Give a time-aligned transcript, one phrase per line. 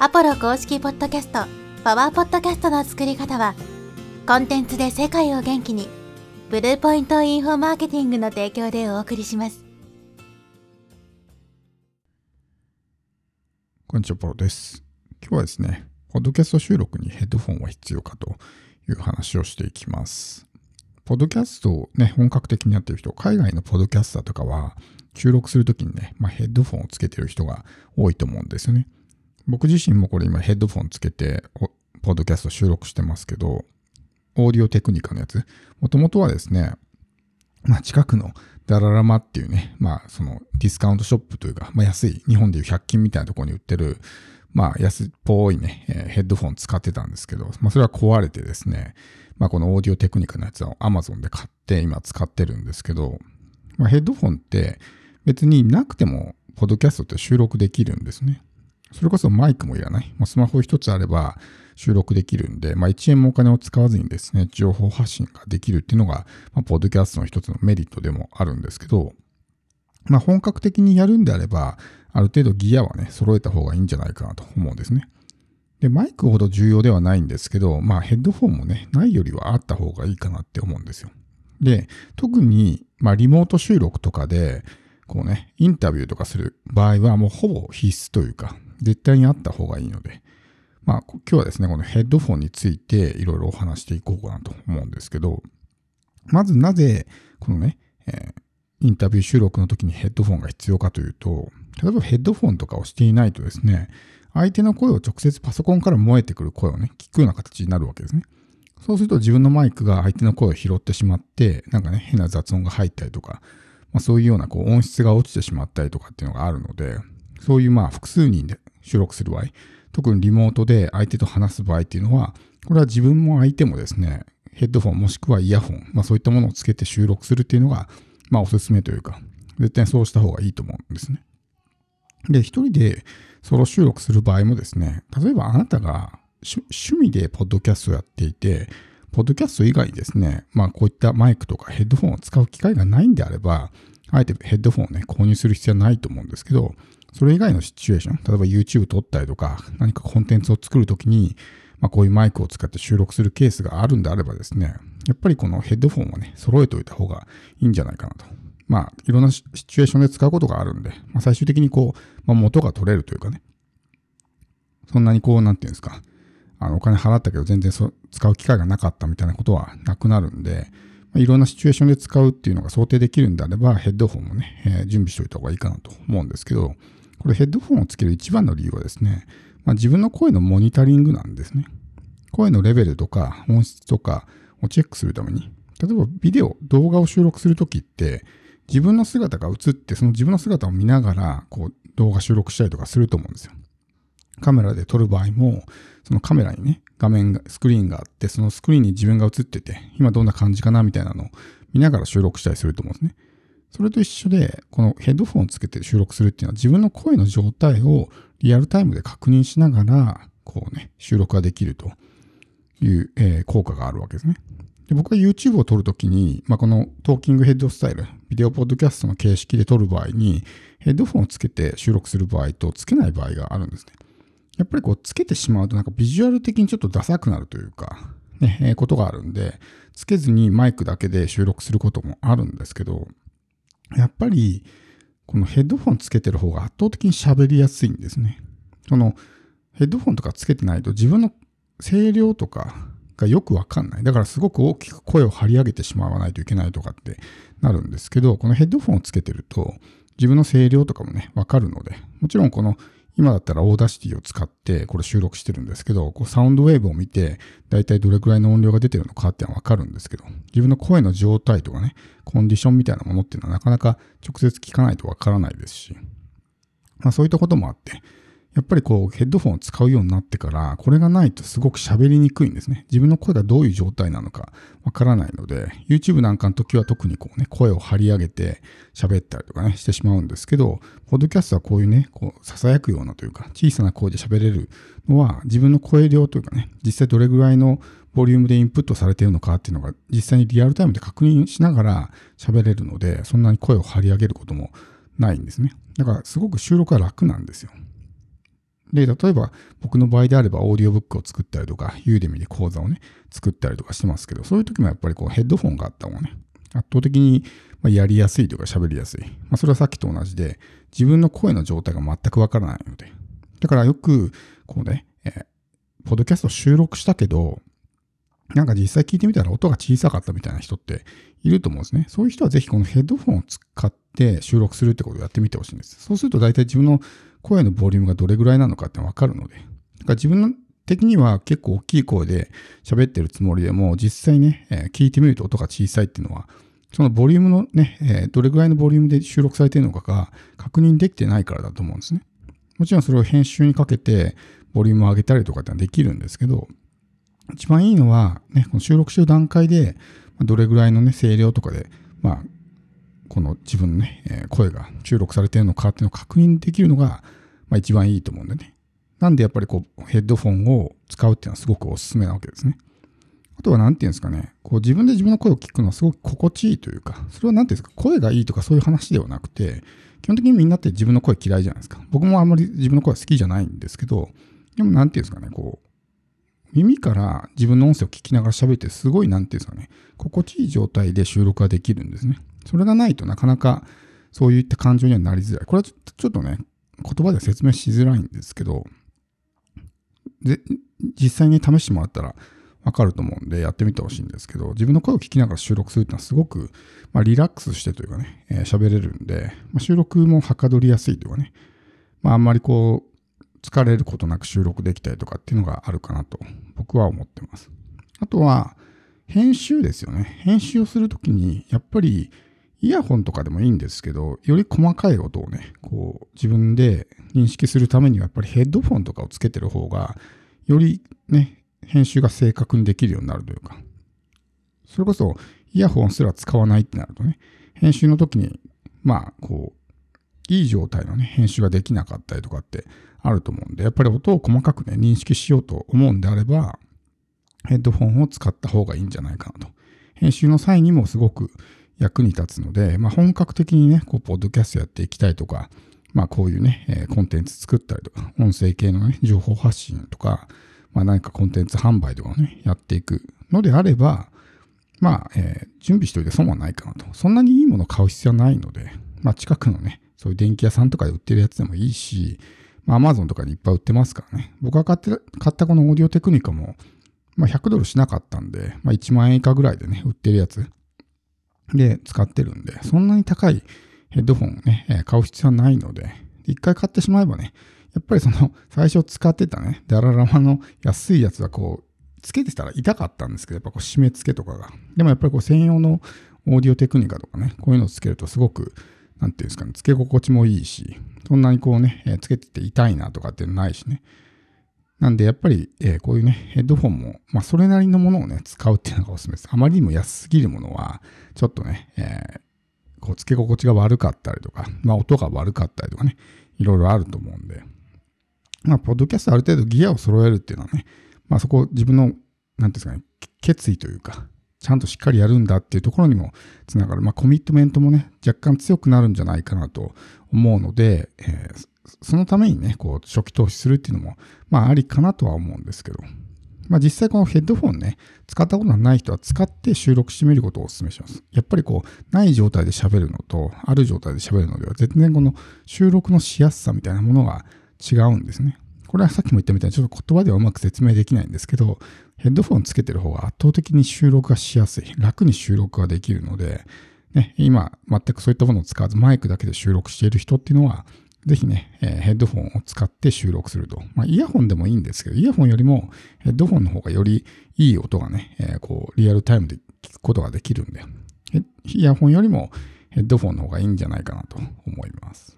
[0.00, 1.44] アポロ公式ポッドキャスト、
[1.84, 3.54] パワーポッドキャストの作り方は、
[4.26, 5.88] コンテンツで世界を元気に、
[6.50, 9.64] ブルーポイントインフォマーケティングの提供でお送りします。
[13.86, 14.82] こんにちは、ポロです。
[15.22, 18.36] 今日はですね、ポッドキャスト収録にヘッドフォンは必要かと
[18.88, 20.44] いう話をしていきます。
[21.04, 24.76] ポッドキャストをね、本格的にやってる人、海外のポッドキャスターとかは、
[25.16, 27.64] 収録するときにね、まあ、ヘッドフォンをつけてる人が
[27.96, 28.88] 多いと思うんですよね。
[29.46, 31.44] 僕自身もこれ今ヘッドフォンつけて、
[32.02, 33.64] ポッドキャスト収録してますけど、
[34.36, 35.44] オーディオテクニカのやつ、
[35.80, 36.74] もともとはですね、
[37.62, 38.32] まあ、近くの
[38.66, 43.98] ダララマっていうね、まあ、そのディスカウントショップというか、まあ、安い、日本でいう100均みたいなところに売ってる、
[44.52, 48.94] まあ、安っぽいね、えーヘッドフォン使ってたんですけど、まあ、それは壊れてですね、
[49.36, 53.18] まあ、このオーディオテクニカのやつを Amazon で買って今使ってるんですけど、
[53.76, 54.78] まあ、ヘッドフォンって
[55.24, 58.42] 別になくても、ポッドキャストって収録できるんですね。
[58.94, 60.14] それこそマイクもいらない。
[60.18, 61.36] まあ、スマホ一つあれば
[61.74, 69.12] 収録できるんで、まあ、1円もお金を使わずにですね、情報発信ができるっていうのが、まあ、ポッドキャストの一つのメリットでもあるんですけど、
[70.04, 71.76] まあ、本格的にやるんであれば、
[72.12, 75.08] ある程度ギアはね、揃えた方がいいんじゃないかなと思うんですね。
[75.80, 81.10] で、マイクほど重要ではないんですけど、まあ、ヘッドフォンもね、ないよりはあった方がいいかなって思うんですよ。
[81.60, 84.64] で、特に、まあ、リモート収録とかで、
[85.06, 90.22] こうね、インタビューとかする場合はもうほぼ必須というか、絶対にあった方がいいので、
[90.84, 95.42] まあ今日はですね、このヘッドフォンについていろいろお話していこうかなと思うんですけど、
[96.26, 97.06] まずなぜ、
[97.38, 98.44] このね、えー
[98.84, 101.50] インタビュー収録の時にヘッドフォンが必要かというと、
[101.82, 103.88] 例えばヘッドフォンとかをしていないとですね、
[104.34, 108.24] 相手の声を直接パソコンから燃えてくる声をね、聞くような形になるわけですね。
[108.84, 113.40] そうすると自分のマイクが相手の声を拾ってしまって、なんかね、変な雑音が入ったりとか、
[113.94, 116.98] まあ、そういうようなこう音質が落ちてしまったりとかっていうのがあるので、
[117.40, 119.44] そういうまあ複数人で収録する場合、
[119.92, 122.34] 特にリモートで相手と話す場合っていうのは、
[122.66, 127.88] これは自分も相手もですね、ヘッドフォンもしくはイヤホン、まあそういったものをつけて収録するっていうのが、
[128.30, 129.20] まあおすすめというか、
[129.58, 131.22] 絶対そうした方がいいと思うんですね。
[132.28, 133.04] で、一人で
[133.42, 138.68] ソロ収録する場合もですね、例えばあなたが趣味でポッドキャストをやっていて、
[139.12, 143.70] ポッドキャスト以外にですね、まあこういったマイクとかヘッドフォンを使う機会がないんであれば、
[144.10, 146.74] あえてヘッドフォンをね、購入する必要はないと思うんですけど、
[147.14, 151.36] それ以外のシチュエーション、例えば YouTube 撮ったりとか、何かコンテンツを作るときに、
[151.78, 154.74] まあこういうマイクを使って収録するケースがあるんであればですね、
[155.06, 157.28] やっぱりこのヘッドフォンをね、揃えておいた方が
[157.60, 158.26] いいんじゃないかなと。
[158.66, 163.42] まあ、いろんなシチュエーションで使うことがあるんで、まあ最終的にこう、まあ元が取れるというかね、
[164.90, 166.02] そんなにこう、なんていうんですか、
[166.58, 170.66] あの、お金払ったけど全然そ使う機会がなかったみたいなことはなくなるんで、
[171.12, 176.74] まあいろんなシチュエーションで使うっていうのが想定できるんであれば、ヘッドフォンもね、えー準備しておいた方がいいかなと思うんですけど、
[177.24, 179.26] これヘッドフォンをつける一番の理由はですね、
[179.64, 181.64] まあ、自分の声のモニタリングなんですね。
[182.32, 184.26] 声のレベルとか音質とか
[184.60, 188.26] をチェックするために、例えばビデオ、動画を収録するときって、
[188.68, 193.52] 自分の姿が映って、その自分の姿を見ながら、こう、動画収録したりとかすると思うんですよ。
[194.42, 195.64] カメラで撮る場合も、
[196.02, 201.26] そのカメラにね、画面が、スクリーンがあって、そのスクリーンに自分が映ってて、今どんな感じかなみたいなのを
[201.72, 203.16] 見ながら収録したりすると思うんですね。
[203.74, 208.08] それと一緒で、このヘッドフォンをつけて収録するっていうのは自分の声の状態を
[208.38, 211.90] リアルタイムで確認しながら、こうね、収録ができると
[212.80, 214.36] いう、えー効果があるわけですね。
[214.86, 220.44] で僕は YouTube を撮るときに、まあ、このトーキングヘッドスタイル、ビデオポッドキャストの形式で撮る場合に、
[220.78, 223.94] ヘッドフォンをつけて収録する場合とつけない場合があるんですね。
[224.56, 227.98] やっぱりこうつけてしまうとなんかビジュアル的にちょっとダサくなるというか、
[228.38, 229.58] ね、えーことがあるんで、
[229.94, 233.08] つけずにマイクだけで収録することもあるんですけど、
[233.96, 234.64] やっぱり
[235.26, 238.38] このヘッドフォンつけてる方が圧倒的に喋りやすいんですね。
[238.88, 239.14] その
[239.72, 241.32] ヘッドフォンとかつけてないと自分の
[241.80, 242.74] 声量とか
[243.16, 244.04] がよくわかんない。
[244.04, 247.18] だからすごく大きく声を張り上げてしまわないといけないとかって
[247.60, 249.74] なるんですけど、このヘッドフォンをつけてると
[250.18, 252.76] 自分の声量とかもね、わかるので、もちろんこの
[253.16, 257.38] 今だったら Audacity を使ってこれ収録してるんですけど、こうサウンドウェーブを見て、
[257.70, 261.94] だいたいどれくらいの音量が出てるのかっていうのはわかるんですけど、自分の声の状態とかね、
[262.24, 265.96] コンディションみたいなものっていうのはなかなか直接聞かないとわからないですし、
[266.98, 268.02] まあそういったこともあって、
[268.54, 272.86] やっぱりこうヘッドフォンを使うようになってから、これがないとすごく喋りにくいんですね。
[272.88, 274.52] 自分の声がどういう状態なのか
[274.84, 278.62] わからないので、YouTube なんかの時は特にこうね、声を張り上げて
[278.94, 284.68] 喋ったりとかね、してしまうんですけど、ポッドキャストはこういうね、こう、囁くようなというか、小さな声で喋れる
[285.08, 287.80] のは、自分の声量というかね、実際どれぐらいの
[288.14, 294.70] ボリュームでインプットされているのかっていうのが、実際にリアルタイムで確認しながら喋れるので、そんなに声を張り上げることも
[295.18, 295.72] ないんですね。
[295.98, 297.70] だから、すごく収録は楽なんですよ。
[298.92, 303.00] で、例えば僕の場合であればオーディオブックを作ったりとか、ユーデミで講座をね、
[303.30, 306.36] 作ったりとかしてますけど、そういう時もやっぱりこうヘッドフォンがあった方がね、
[306.72, 307.44] 圧倒的に
[307.84, 309.20] やりやすいというか喋りやすい。
[309.20, 310.58] まあ、それはさっきと同じで、
[310.92, 313.12] 自分の声の状態が全くわからないので。
[313.60, 314.32] だからよく、
[314.66, 315.44] こうね、えー、
[316.04, 317.60] ポッドキャスト収録したけど、
[318.54, 321.04] なんか実際聞いてみたら音が小さかったみたいな人って
[321.42, 322.06] いると思うんですね。
[322.08, 326.00] そういう人はぜひこのヘッドフォンを使って収録するってことをやってみてほしいんです。
[326.00, 327.00] そうすると大体自分の
[327.42, 329.54] 声のボリュームがどれぐらいなのかってわかるので。
[329.54, 329.66] だか
[330.08, 330.56] ら自分
[330.86, 332.50] 的には結構大きい声で
[332.82, 336.46] 喋ってるつもりでも実際ね、えー、聞いてみると音が小さいっていうのは
[336.92, 342.22] そのボリュームのね、えー、どれぐらいのボリュームで収録されているのかが確認できてないからだと思うんですね。
[342.78, 344.36] もちろんそれを編集にかけて
[344.72, 346.68] ボリュームを上げたりとかってのはできるんですけど、
[347.52, 349.96] 一番いいのは、ね、この収録してる段階で、
[350.40, 351.88] どれぐらいのね、声量とかで、
[352.22, 352.42] まあ、
[353.34, 357.24] この自分のね、え声が収録されてるのかっていうのを確認できるのが、
[357.68, 358.74] まあ一番いいと思うんでね。
[359.18, 362.78] なんでやっぱりこう、ヘッドフォンを使うっていうのはすごくおすすめなわけですね。
[363.58, 369.82] あとは何て言うんですかね、こう自分で自分の声を聞くのはすごく心地いいというか、それは何て言うんですか、声がいいとかそういう話ではなくて、
[370.22, 372.00] 基本的にみんなって自分の声嫌いじゃないですか。
[372.10, 374.28] 僕もあんまり自分の声は好きじゃないんですけど、
[374.76, 375.88] でも何て言うんですかね、こう、
[376.72, 379.88] 耳から自分の音声を聞きながら喋ってすごい何て言うんですかね、
[380.18, 382.38] 心地いい状態で収録ができるんですね。
[382.64, 383.84] それがないとなかなか
[384.32, 385.66] そういった感情にはなりづらい。
[385.66, 386.58] これはちょっとね、
[387.02, 388.84] 言葉で説明しづらいんですけど、
[390.42, 390.60] で
[391.14, 392.34] 実際に試してもらったら
[392.84, 396.70] わかると思うんでやってみてほしいんですけど、自分の声を聞きながら収録するっていうのはすごく、
[397.12, 401.52] まあ、リラックスしてというかね、えー、喋れるんで、まあ、収録もはかどりやすいというかね、
[402.22, 406.38] まあ、あんまりこう、疲れることなく収録できたりとかっていうのがあるかなと
[406.76, 407.70] 僕は思ってます。
[408.20, 408.76] あとは、
[409.26, 410.38] 編集ですよね。
[410.42, 412.30] 編集をするときに、やっぱり
[412.84, 420.18] イヤホンとかでもいいんですけど、より細かい音をね、こう自分で認識するためにはやっぱりヘッドフォンとかをつけてる方が、
[420.66, 421.00] より
[421.30, 423.78] ね、編集が正確にできるようになるというか、
[424.84, 425.34] それこそ
[425.72, 427.38] イヤホンすら使わないってなるとね、
[427.72, 428.60] 編集の時に、
[429.02, 432.84] まあ、こう、いい状態のね、編集ができなかったりとかって
[433.20, 436.78] あると思うんで、やっぱり音を細かくね、認識しようと思うんであれば、
[437.66, 439.72] ヘッドフォンを使った方がいいんじゃないかなと。
[440.12, 441.50] 編集の際にもすごく
[441.98, 445.70] 役に立つので、まあ、本格的にね、こう、ポッドキャストやっていきたいとか、
[446.12, 450.48] まあ、こういうね、え、コンテンツ作ったりとか、音声系のね、情報発信とか、
[450.92, 454.28] まあ、何かコンテンツ販売とかをね、やっていくのであれば、
[455.00, 457.06] まあ、えー、準備しておいて損はないかなと。
[457.12, 458.92] そんなにいいもの買う必要はないので、
[459.22, 462.38] まあ、近くのね、そういう電気屋さんとかで売ってるやつでもいいし、
[462.86, 464.54] まあ、Amazon とかでいっぱい売ってますからね。
[464.62, 466.76] 僕が買って、買ったこのオーディオテクニカも、
[467.36, 470.64] まあ、100ドルしなかったんで、まあ、1万円以下ぐらいでね、売ってるやつ
[471.72, 473.62] で使ってるんで、そんなに高い
[474.10, 476.10] ヘッドフォンね、買う必要はないので、
[476.44, 477.52] 一回買ってしまえばね、
[477.94, 484.70] やっぱりその最初使ってたね、ダララマの安いやつはこう、つけてたら痛かったんですけど、やっぱこう締め付けとかが。
[484.96, 486.00] でもやっぱりこう専用の
[486.46, 488.74] オーディオテクニカとかね、こういうのをつけるとすごく、
[489.20, 490.96] なんていうんですかね、つけ心地もいいし、
[491.26, 494.02] そんなにこうね、つけてて痛いなとかってないしね。
[495.00, 499.48] なんでやっぱり、えー、こういうね、ヘッドフォンも、まあそれなりのものをね、使うっていうのがおすすめです。
[499.50, 501.02] あまりにも安すぎるものは、
[501.34, 502.40] ちょっとね、えー、
[503.00, 506.16] こう、つけ心地が悪かったりとか、まあ音が悪かったりとかね、
[506.58, 507.62] いろいろあると思うんで、
[508.62, 510.86] まあ、ポッドキャストある程度ギアを揃えるっていうのはね、
[511.28, 512.16] まあそこ自分の、なんてい
[512.64, 513.02] うんですかね、
[513.42, 514.26] 決意というか、
[514.58, 516.32] ちゃんとしっかりやるんだっていうところにも
[516.66, 517.02] つながる。
[517.02, 519.94] まあコミットメントもね、若干強くなるんじゃないかなと
[520.32, 521.68] 思うので、えー、
[522.02, 524.16] そのためにね、こう初期投資するっていうのも、
[524.50, 525.98] まあありかなとは思うんですけど、
[526.68, 531.22] まあ実際このヘッドフォンね、使ったことがない人は使って収録してみることをお勧めします。
[531.32, 535.34] やっぱりこう、ない状態で喋るのと、ある状態で喋るのでは、全然この
[535.66, 537.44] 収録のしやすさみたいなものが
[537.80, 538.58] 違うんですね。
[538.86, 541.78] これはさっきも言ったみたいにちょっと言葉ではうまく説明できないんですけど、
[542.16, 544.94] ヘッドフォンつけてる方が圧倒的に収録がしやすい。
[544.96, 546.64] 楽に収録ができるので、
[547.12, 550.86] ね、今全くそういったものを使わずマイクだけで収録している人っていうのは、
[551.26, 553.82] ぜひね、えー、ヘッドフォンを使って収録すると。
[553.94, 557.24] まあ、イヤホンでもいいんですけど、イヤホンよりもヘッドフォンの方がより
[557.56, 560.82] いい音がね、えー、こう、リアルタイムで聞くことができるんで、
[561.64, 562.50] イヤホンよりも
[562.90, 565.36] ヘッドフォンの方がいいんじゃないかなと思います。